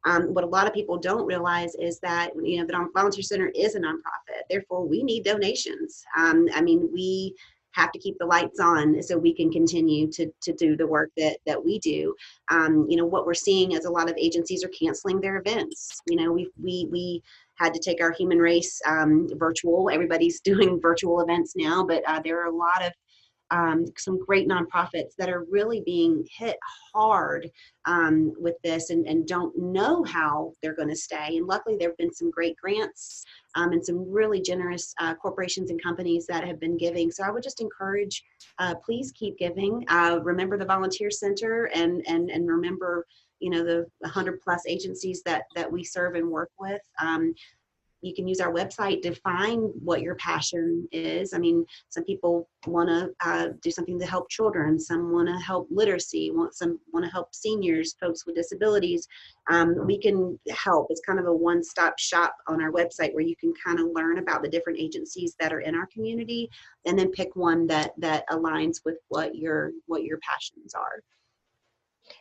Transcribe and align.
Um, 0.07 0.35
what 0.35 0.44
a 0.44 0.49
lot 0.49 0.66
of 0.66 0.75
people 0.75 0.99
don't 0.99 1.27
realize 1.27 1.75
is 1.77 1.99
that 2.01 2.31
you 2.42 2.59
know 2.59 2.66
the 2.66 2.88
volunteer 2.94 3.23
center 3.23 3.51
is 3.55 3.75
a 3.75 3.81
nonprofit 3.81 4.42
therefore 4.51 4.87
we 4.87 5.03
need 5.03 5.25
donations 5.25 6.05
um, 6.18 6.47
i 6.55 6.61
mean 6.61 6.90
we 6.92 7.35
have 7.75 7.90
to 7.92 7.99
keep 7.99 8.16
the 8.18 8.27
lights 8.27 8.61
on 8.61 9.03
so 9.03 9.18
we 9.18 9.35
can 9.35 9.51
continue 9.51 10.11
to, 10.11 10.31
to 10.40 10.53
do 10.53 10.77
the 10.77 10.87
work 10.87 11.11
that, 11.16 11.38
that 11.44 11.62
we 11.62 11.79
do. 11.81 12.14
Um, 12.49 12.87
you 12.88 12.97
know, 12.97 13.05
what 13.05 13.27
we're 13.27 13.35
seeing 13.35 13.73
is 13.73 13.85
a 13.85 13.90
lot 13.90 14.09
of 14.09 14.16
agencies 14.16 14.64
are 14.64 14.68
canceling 14.68 15.20
their 15.20 15.38
events. 15.38 16.01
You 16.07 16.16
know, 16.16 16.33
we, 16.33 16.49
we, 16.62 16.88
we 16.90 17.23
had 17.57 17.75
to 17.75 17.81
take 17.81 18.03
our 18.03 18.12
human 18.12 18.38
race 18.38 18.81
um, 18.87 19.29
virtual. 19.35 19.90
Everybody's 19.90 20.40
doing 20.45 20.81
virtual 20.81 21.21
events 21.21 21.55
now, 21.57 21.85
but 21.85 22.03
uh, 22.07 22.21
there 22.25 22.40
are 22.40 22.47
a 22.47 22.57
lot 22.57 22.85
of 22.85 22.93
um, 23.51 23.85
some 23.97 24.19
great 24.19 24.49
nonprofits 24.49 25.14
that 25.19 25.29
are 25.29 25.45
really 25.51 25.83
being 25.85 26.27
hit 26.37 26.57
hard 26.93 27.49
um, 27.85 28.33
with 28.38 28.57
this 28.64 28.90
and, 28.90 29.07
and 29.07 29.27
don't 29.27 29.57
know 29.57 30.03
how 30.05 30.53
they're 30.62 30.75
going 30.75 30.88
to 30.88 30.97
stay. 30.97 31.37
And 31.37 31.47
luckily, 31.47 31.77
there 31.79 31.90
have 31.90 31.97
been 31.97 32.12
some 32.12 32.31
great 32.31 32.57
grants 32.57 33.25
um, 33.55 33.73
and 33.73 33.85
some 33.85 34.11
really 34.11 34.40
generous 34.40 34.95
uh, 35.01 35.14
corporations 35.14 35.71
and 35.71 35.83
companies 35.83 36.27
that 36.27 36.45
have 36.45 36.59
been 36.59 36.77
giving. 36.77 37.11
So 37.11 37.23
I 37.23 37.31
would 37.31 37.43
just 37.43 37.61
encourage, 37.61 38.25
uh, 38.59 38.75
please 38.85 39.12
keep 39.12 39.38
giving. 39.38 39.85
Uh, 39.88 40.21
remember 40.23 40.59
the 40.59 40.64
Volunteer 40.64 41.11
Center 41.11 41.71
and 41.75 42.03
and 42.07 42.31
and 42.31 42.49
remember 42.49 43.07
you 43.44 43.50
know 43.50 43.62
the 43.62 43.87
100 43.98 44.40
plus 44.40 44.62
agencies 44.66 45.22
that 45.24 45.42
that 45.54 45.70
we 45.70 45.85
serve 45.85 46.14
and 46.14 46.26
work 46.26 46.50
with 46.59 46.80
um, 46.98 47.35
you 48.04 48.14
can 48.14 48.28
use 48.28 48.40
our 48.40 48.52
website 48.52 49.00
to 49.02 49.14
find 49.14 49.70
what 49.83 50.02
your 50.02 50.14
passion 50.16 50.87
is. 50.92 51.33
I 51.33 51.38
mean, 51.38 51.64
some 51.88 52.04
people 52.04 52.48
want 52.66 52.88
to 52.90 53.11
uh, 53.26 53.48
do 53.62 53.70
something 53.70 53.98
to 53.98 54.07
help 54.07 54.28
children. 54.28 54.78
Some 54.78 55.11
want 55.11 55.28
to 55.28 55.37
help 55.37 55.68
literacy. 55.70 56.30
Want 56.30 56.54
some 56.54 56.78
want 56.92 57.07
to 57.07 57.11
help 57.11 57.35
seniors, 57.35 57.94
folks 57.98 58.26
with 58.26 58.37
disabilities. 58.37 59.09
Um, 59.50 59.87
we 59.87 59.98
can 59.98 60.38
help. 60.50 60.88
It's 60.90 61.00
kind 61.00 61.18
of 61.18 61.26
a 61.26 61.35
one-stop 61.35 61.98
shop 61.98 62.37
on 62.46 62.62
our 62.62 62.70
website 62.70 63.14
where 63.14 63.24
you 63.24 63.37
can 63.37 63.54
kind 63.54 63.80
of 63.80 63.87
learn 63.94 64.18
about 64.18 64.42
the 64.42 64.50
different 64.50 64.78
agencies 64.78 65.35
that 65.40 65.52
are 65.52 65.61
in 65.61 65.74
our 65.74 65.87
community, 65.87 66.50
and 66.85 66.98
then 66.98 67.11
pick 67.11 67.35
one 67.35 67.66
that 67.68 67.92
that 67.98 68.28
aligns 68.28 68.80
with 68.85 68.98
what 69.09 69.35
your 69.35 69.72
what 69.87 70.04
your 70.04 70.18
passions 70.18 70.74
are. 70.74 71.02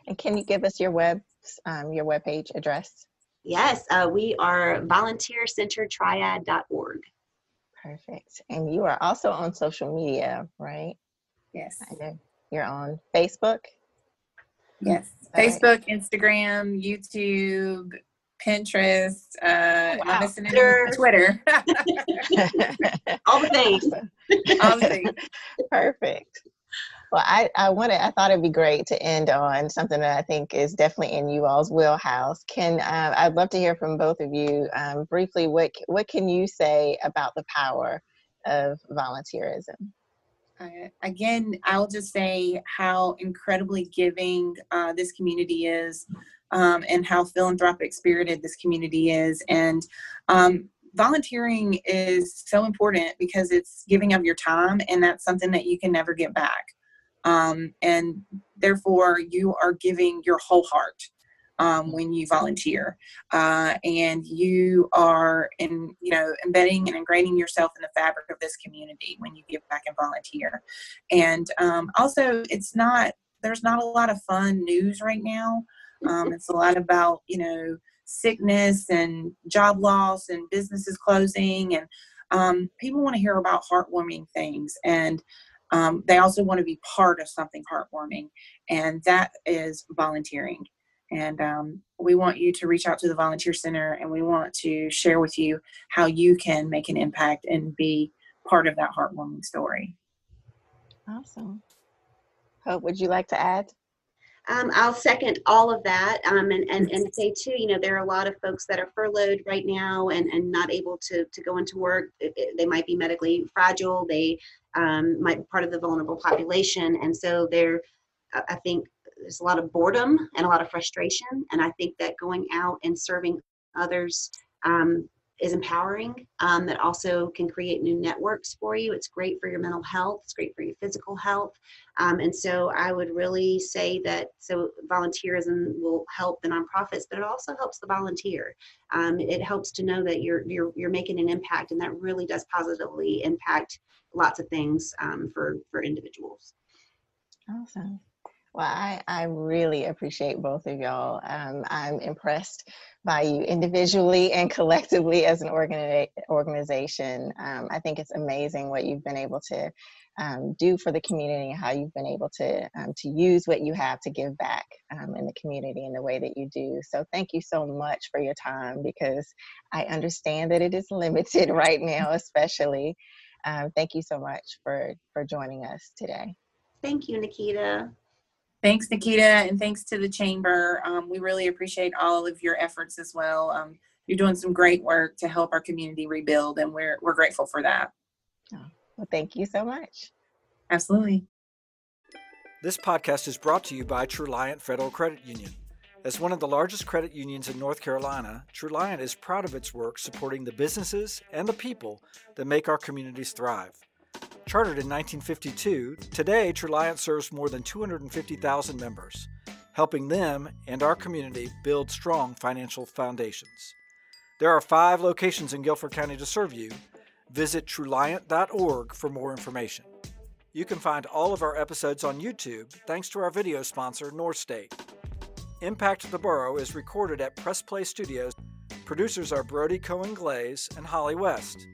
And 0.06 0.18
can 0.18 0.36
you 0.36 0.44
give 0.44 0.64
us 0.64 0.80
your 0.80 0.90
web 0.90 1.22
um, 1.66 1.92
your 1.92 2.04
web 2.04 2.24
page 2.24 2.50
address? 2.54 3.06
Yes, 3.44 3.84
uh, 3.90 4.08
we 4.10 4.34
are 4.38 4.80
volunteercentertriad.org. 4.82 7.00
Perfect. 7.82 8.40
And 8.48 8.74
you 8.74 8.84
are 8.84 8.96
also 9.02 9.30
on 9.30 9.52
social 9.54 9.94
media, 9.94 10.48
right? 10.58 10.94
Yes. 11.52 11.76
You're 12.50 12.64
on 12.64 12.98
Facebook? 13.14 13.58
Yes. 14.80 15.12
Facebook, 15.36 15.86
right. 15.86 15.88
Instagram, 15.88 16.82
YouTube, 16.82 17.90
Pinterest, 18.44 19.36
uh, 19.42 19.96
wow. 20.04 20.26
Twitter. 20.34 20.90
Twitter. 20.94 21.42
All 23.26 23.40
the 23.40 23.50
things. 23.52 23.84
All 24.62 24.78
the 24.78 24.86
things. 24.88 25.10
Perfect. 25.70 26.40
Well, 27.14 27.22
I, 27.24 27.48
I 27.54 27.70
wanted, 27.70 28.04
I 28.04 28.10
thought 28.10 28.32
it'd 28.32 28.42
be 28.42 28.48
great 28.48 28.86
to 28.86 29.00
end 29.00 29.30
on 29.30 29.70
something 29.70 30.00
that 30.00 30.18
I 30.18 30.22
think 30.22 30.52
is 30.52 30.74
definitely 30.74 31.16
in 31.16 31.28
you 31.28 31.46
all's 31.46 31.70
wheelhouse. 31.70 32.42
Can 32.48 32.80
uh, 32.80 33.14
I'd 33.16 33.34
love 33.34 33.50
to 33.50 33.56
hear 33.56 33.76
from 33.76 33.96
both 33.96 34.18
of 34.18 34.34
you 34.34 34.68
um, 34.74 35.04
briefly. 35.04 35.46
What 35.46 35.70
what 35.86 36.08
can 36.08 36.28
you 36.28 36.48
say 36.48 36.98
about 37.04 37.32
the 37.36 37.44
power 37.54 38.02
of 38.46 38.80
volunteerism? 38.90 39.92
Uh, 40.58 40.88
again, 41.04 41.52
I'll 41.62 41.86
just 41.86 42.12
say 42.12 42.60
how 42.66 43.14
incredibly 43.20 43.84
giving 43.94 44.56
uh, 44.72 44.92
this 44.92 45.12
community 45.12 45.66
is, 45.66 46.08
um, 46.50 46.84
and 46.88 47.06
how 47.06 47.26
philanthropic 47.26 47.92
spirited 47.92 48.42
this 48.42 48.56
community 48.56 49.12
is, 49.12 49.40
and 49.48 49.86
um, 50.26 50.68
volunteering 50.94 51.78
is 51.84 52.42
so 52.44 52.64
important 52.64 53.12
because 53.20 53.52
it's 53.52 53.84
giving 53.88 54.14
of 54.14 54.24
your 54.24 54.34
time 54.34 54.80
and 54.88 55.00
that's 55.00 55.22
something 55.22 55.52
that 55.52 55.64
you 55.64 55.78
can 55.78 55.92
never 55.92 56.12
get 56.12 56.34
back 56.34 56.64
um, 57.24 57.74
and 57.82 58.22
therefore 58.56 59.18
you 59.18 59.54
are 59.62 59.72
giving 59.72 60.22
your 60.24 60.38
whole 60.38 60.64
heart 60.64 61.02
um, 61.58 61.92
when 61.92 62.12
you 62.12 62.26
volunteer. 62.26 62.96
Uh, 63.32 63.74
and 63.84 64.26
you 64.26 64.88
are 64.92 65.48
in 65.58 65.94
you 66.00 66.10
know 66.10 66.34
embedding 66.44 66.88
and 66.88 66.96
ingraining 66.96 67.38
yourself 67.38 67.72
in 67.76 67.82
the 67.82 68.00
fabric 68.00 68.26
of 68.30 68.38
this 68.40 68.56
community 68.56 69.16
when 69.20 69.34
you 69.34 69.42
give 69.48 69.62
back 69.68 69.82
and 69.86 69.96
volunteer. 70.00 70.62
And 71.10 71.46
um, 71.58 71.90
also 71.98 72.42
it's 72.50 72.74
not 72.74 73.12
there's 73.42 73.62
not 73.62 73.82
a 73.82 73.86
lot 73.86 74.10
of 74.10 74.22
fun 74.22 74.64
news 74.64 75.00
right 75.02 75.22
now. 75.22 75.62
Um, 76.08 76.32
it's 76.32 76.48
a 76.48 76.56
lot 76.56 76.76
about 76.76 77.20
you 77.28 77.38
know 77.38 77.76
sickness 78.06 78.90
and 78.90 79.32
job 79.48 79.80
loss 79.80 80.28
and 80.28 80.48
businesses 80.50 80.98
closing 80.98 81.74
and 81.74 81.86
um, 82.30 82.68
people 82.78 83.02
want 83.02 83.14
to 83.14 83.20
hear 83.20 83.36
about 83.36 83.62
heartwarming 83.70 84.26
things. 84.34 84.74
And 84.84 85.22
um, 85.74 86.02
they 86.06 86.18
also 86.18 86.42
want 86.42 86.58
to 86.58 86.64
be 86.64 86.78
part 86.96 87.20
of 87.20 87.28
something 87.28 87.62
heartwarming 87.70 88.28
and 88.70 89.02
that 89.04 89.30
is 89.46 89.84
volunteering 89.90 90.62
and 91.10 91.40
um, 91.40 91.80
we 91.98 92.14
want 92.14 92.38
you 92.38 92.50
to 92.52 92.66
reach 92.66 92.86
out 92.86 92.98
to 92.98 93.08
the 93.08 93.14
volunteer 93.14 93.52
center 93.52 93.88
and 94.00 94.08
we 94.10 94.22
want 94.22 94.52
to 94.54 94.88
share 94.90 95.20
with 95.20 95.36
you 95.36 95.60
how 95.90 96.06
you 96.06 96.36
can 96.36 96.70
make 96.70 96.88
an 96.88 96.96
impact 96.96 97.44
and 97.54 97.74
be 97.76 98.10
part 98.48 98.66
of 98.66 98.74
that 98.76 98.90
heartwarming 98.96 99.44
story 99.44 99.94
Awesome. 101.06 101.60
Hope, 102.64 102.82
would 102.82 102.98
you 102.98 103.08
like 103.08 103.28
to 103.28 103.38
add? 103.38 103.66
Um, 104.48 104.70
I'll 104.74 104.94
second 104.94 105.38
all 105.46 105.70
of 105.74 105.82
that 105.84 106.20
um, 106.26 106.50
and, 106.50 106.64
and, 106.70 106.90
and 106.90 107.14
say 107.14 107.32
too, 107.38 107.52
you 107.56 107.66
know, 107.66 107.78
there 107.80 107.94
are 107.96 108.04
a 108.04 108.08
lot 108.08 108.26
of 108.26 108.34
folks 108.42 108.64
that 108.66 108.78
are 108.78 108.90
furloughed 108.94 109.40
right 109.46 109.64
now 109.66 110.08
and, 110.08 110.26
and 110.30 110.50
not 110.50 110.70
able 110.72 110.98
to, 111.08 111.24
to 111.30 111.42
go 111.42 111.56
into 111.58 111.78
work. 111.78 112.06
It- 112.20 112.32
it- 112.36 112.56
They 112.58 112.66
might 112.66 112.86
be 112.86 112.96
medically 112.96 113.44
fragile. 113.54 114.06
They 114.08 114.38
um, 114.74 115.20
might 115.22 115.38
be 115.38 115.44
part 115.50 115.64
of 115.64 115.70
the 115.70 115.78
vulnerable 115.78 116.20
population. 116.22 116.98
And 117.02 117.16
so 117.16 117.48
there, 117.50 117.80
I 118.32 118.42
I 118.50 118.54
think 118.56 118.86
there's 119.16 119.40
a 119.40 119.44
lot 119.44 119.58
of 119.58 119.72
boredom 119.72 120.28
and 120.36 120.44
a 120.44 120.48
lot 120.48 120.60
of 120.60 120.70
frustration. 120.70 121.44
And 121.52 121.62
I 121.62 121.70
think 121.78 121.94
that 121.98 122.14
going 122.20 122.46
out 122.52 122.78
and 122.84 122.98
serving 122.98 123.40
others 123.76 124.30
um, 124.64 125.08
is 125.40 125.52
empowering. 125.52 126.26
Um, 126.40 126.66
that 126.66 126.80
also 126.80 127.28
can 127.30 127.48
create 127.48 127.82
new 127.82 127.96
networks 128.00 128.54
for 128.54 128.76
you. 128.76 128.92
It's 128.92 129.08
great 129.08 129.38
for 129.40 129.48
your 129.48 129.58
mental 129.58 129.82
health. 129.82 130.20
It's 130.24 130.32
great 130.32 130.54
for 130.54 130.62
your 130.62 130.76
physical 130.80 131.16
health. 131.16 131.52
Um, 131.98 132.20
and 132.20 132.34
so 132.34 132.70
I 132.76 132.92
would 132.92 133.10
really 133.10 133.58
say 133.58 134.00
that 134.04 134.28
so 134.38 134.70
volunteerism 134.88 135.80
will 135.80 136.04
help 136.14 136.40
the 136.42 136.48
nonprofits, 136.48 137.04
but 137.10 137.18
it 137.18 137.24
also 137.24 137.54
helps 137.58 137.78
the 137.78 137.86
volunteer. 137.86 138.54
Um, 138.92 139.18
it 139.20 139.42
helps 139.42 139.70
to 139.72 139.82
know 139.82 140.04
that 140.04 140.22
you're 140.22 140.46
you're 140.46 140.72
you're 140.76 140.90
making 140.90 141.18
an 141.18 141.28
impact, 141.28 141.72
and 141.72 141.80
that 141.80 141.94
really 142.00 142.26
does 142.26 142.44
positively 142.54 143.22
impact 143.24 143.80
lots 144.14 144.38
of 144.38 144.48
things 144.48 144.94
um, 145.00 145.30
for 145.34 145.58
for 145.70 145.82
individuals. 145.82 146.54
Awesome. 147.50 148.00
Well, 148.54 148.66
I, 148.68 149.02
I 149.08 149.24
really 149.24 149.86
appreciate 149.86 150.40
both 150.40 150.66
of 150.66 150.78
y'all. 150.78 151.20
Um, 151.24 151.64
I'm 151.68 151.98
impressed 151.98 152.70
by 153.04 153.22
you 153.22 153.42
individually 153.42 154.32
and 154.32 154.48
collectively 154.48 155.26
as 155.26 155.42
an 155.42 155.48
organi- 155.48 156.06
organization. 156.30 157.32
Um, 157.36 157.66
I 157.72 157.80
think 157.80 157.98
it's 157.98 158.12
amazing 158.12 158.70
what 158.70 158.84
you've 158.84 159.02
been 159.02 159.16
able 159.16 159.40
to 159.48 159.72
um, 160.20 160.54
do 160.56 160.78
for 160.78 160.92
the 160.92 161.00
community 161.00 161.50
and 161.50 161.60
how 161.60 161.72
you've 161.72 161.92
been 161.94 162.06
able 162.06 162.30
to 162.36 162.70
um, 162.78 162.92
to 162.98 163.08
use 163.08 163.46
what 163.46 163.60
you 163.60 163.74
have 163.74 163.98
to 164.02 164.10
give 164.10 164.38
back 164.38 164.66
um, 164.92 165.16
in 165.16 165.26
the 165.26 165.34
community 165.40 165.84
in 165.84 165.92
the 165.92 166.02
way 166.02 166.20
that 166.20 166.36
you 166.36 166.48
do. 166.54 166.80
So 166.88 167.04
thank 167.12 167.30
you 167.32 167.40
so 167.40 167.66
much 167.66 168.08
for 168.12 168.20
your 168.20 168.34
time 168.34 168.84
because 168.84 169.26
I 169.72 169.82
understand 169.86 170.52
that 170.52 170.62
it 170.62 170.74
is 170.74 170.86
limited 170.92 171.50
right 171.50 171.80
now, 171.80 172.12
especially. 172.12 172.94
Um, 173.44 173.72
thank 173.74 173.94
you 173.94 174.02
so 174.02 174.20
much 174.20 174.60
for 174.62 174.94
for 175.12 175.24
joining 175.24 175.64
us 175.64 175.90
today. 175.98 176.36
Thank 176.82 177.08
you, 177.08 177.18
Niketa. 177.18 177.90
Thanks, 178.64 178.88
Niketa, 178.88 179.46
and 179.46 179.58
thanks 179.58 179.84
to 179.84 179.98
the 179.98 180.08
chamber. 180.08 180.80
Um, 180.86 181.10
we 181.10 181.18
really 181.18 181.48
appreciate 181.48 181.92
all 182.00 182.26
of 182.26 182.42
your 182.42 182.56
efforts 182.58 182.98
as 182.98 183.12
well. 183.14 183.50
Um, 183.50 183.78
you're 184.06 184.16
doing 184.16 184.34
some 184.34 184.54
great 184.54 184.82
work 184.82 185.18
to 185.18 185.28
help 185.28 185.52
our 185.52 185.60
community 185.60 186.06
rebuild, 186.06 186.58
and 186.58 186.72
we're 186.72 186.96
we're 187.02 187.12
grateful 187.12 187.44
for 187.44 187.60
that. 187.60 187.92
Well, 188.96 189.06
thank 189.10 189.36
you 189.36 189.44
so 189.44 189.66
much. 189.66 190.12
Absolutely. 190.70 191.26
This 192.62 192.78
podcast 192.78 193.28
is 193.28 193.36
brought 193.36 193.64
to 193.64 193.76
you 193.76 193.84
by 193.84 194.06
Truliant 194.06 194.62
Federal 194.62 194.90
Credit 194.90 195.18
Union. 195.26 195.54
As 196.02 196.18
one 196.18 196.32
of 196.32 196.40
the 196.40 196.48
largest 196.48 196.86
credit 196.86 197.14
unions 197.14 197.50
in 197.50 197.58
North 197.58 197.82
Carolina, 197.82 198.46
Truliant 198.54 199.00
is 199.00 199.14
proud 199.14 199.44
of 199.44 199.54
its 199.54 199.74
work 199.74 199.98
supporting 199.98 200.42
the 200.42 200.52
businesses 200.52 201.20
and 201.34 201.46
the 201.46 201.52
people 201.52 202.00
that 202.36 202.46
make 202.46 202.70
our 202.70 202.78
communities 202.78 203.32
thrive. 203.32 203.72
Chartered 204.46 204.78
in 204.78 204.88
1952, 204.88 205.96
today 206.12 206.52
Truliant 206.52 206.98
serves 206.98 207.32
more 207.32 207.48
than 207.48 207.62
250,000 207.62 208.78
members, 208.78 209.28
helping 209.72 210.08
them 210.08 210.50
and 210.68 210.82
our 210.82 210.94
community 210.94 211.50
build 211.62 211.90
strong 211.90 212.34
financial 212.34 212.84
foundations. 212.84 213.74
There 214.38 214.50
are 214.50 214.60
five 214.60 215.00
locations 215.00 215.54
in 215.54 215.62
Guilford 215.62 215.92
County 215.92 216.16
to 216.18 216.26
serve 216.26 216.52
you. 216.52 216.70
Visit 217.30 217.66
truliant.org 217.66 218.94
for 218.94 219.08
more 219.08 219.30
information. 219.30 219.86
You 220.52 220.64
can 220.64 220.78
find 220.78 221.06
all 221.06 221.32
of 221.32 221.42
our 221.42 221.56
episodes 221.56 222.04
on 222.04 222.20
YouTube 222.20 222.70
thanks 222.86 223.08
to 223.10 223.20
our 223.20 223.30
video 223.30 223.62
sponsor, 223.62 224.10
North 224.10 224.36
State. 224.36 224.74
Impact 225.62 226.10
the 226.10 226.18
Borough 226.18 226.58
is 226.58 226.74
recorded 226.74 227.20
at 227.20 227.34
Press 227.36 227.62
Play 227.62 227.84
Studios. 227.84 228.34
Producers 228.84 229.32
are 229.32 229.42
Brody 229.42 229.78
Cohen 229.78 230.12
Glaze 230.12 230.68
and 230.76 230.86
Holly 230.86 231.14
West. 231.14 231.66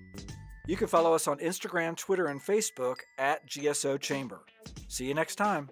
You 0.66 0.77
can 0.77 0.87
follow 0.87 1.14
us 1.14 1.27
on 1.27 1.38
Instagram, 1.38 1.96
Twitter, 1.96 2.27
and 2.27 2.40
Facebook 2.40 3.01
at 3.18 3.49
GSO 3.49 4.01
Chamber. 4.01 4.40
See 4.88 5.07
you 5.07 5.14
next 5.14 5.37
time. 5.37 5.70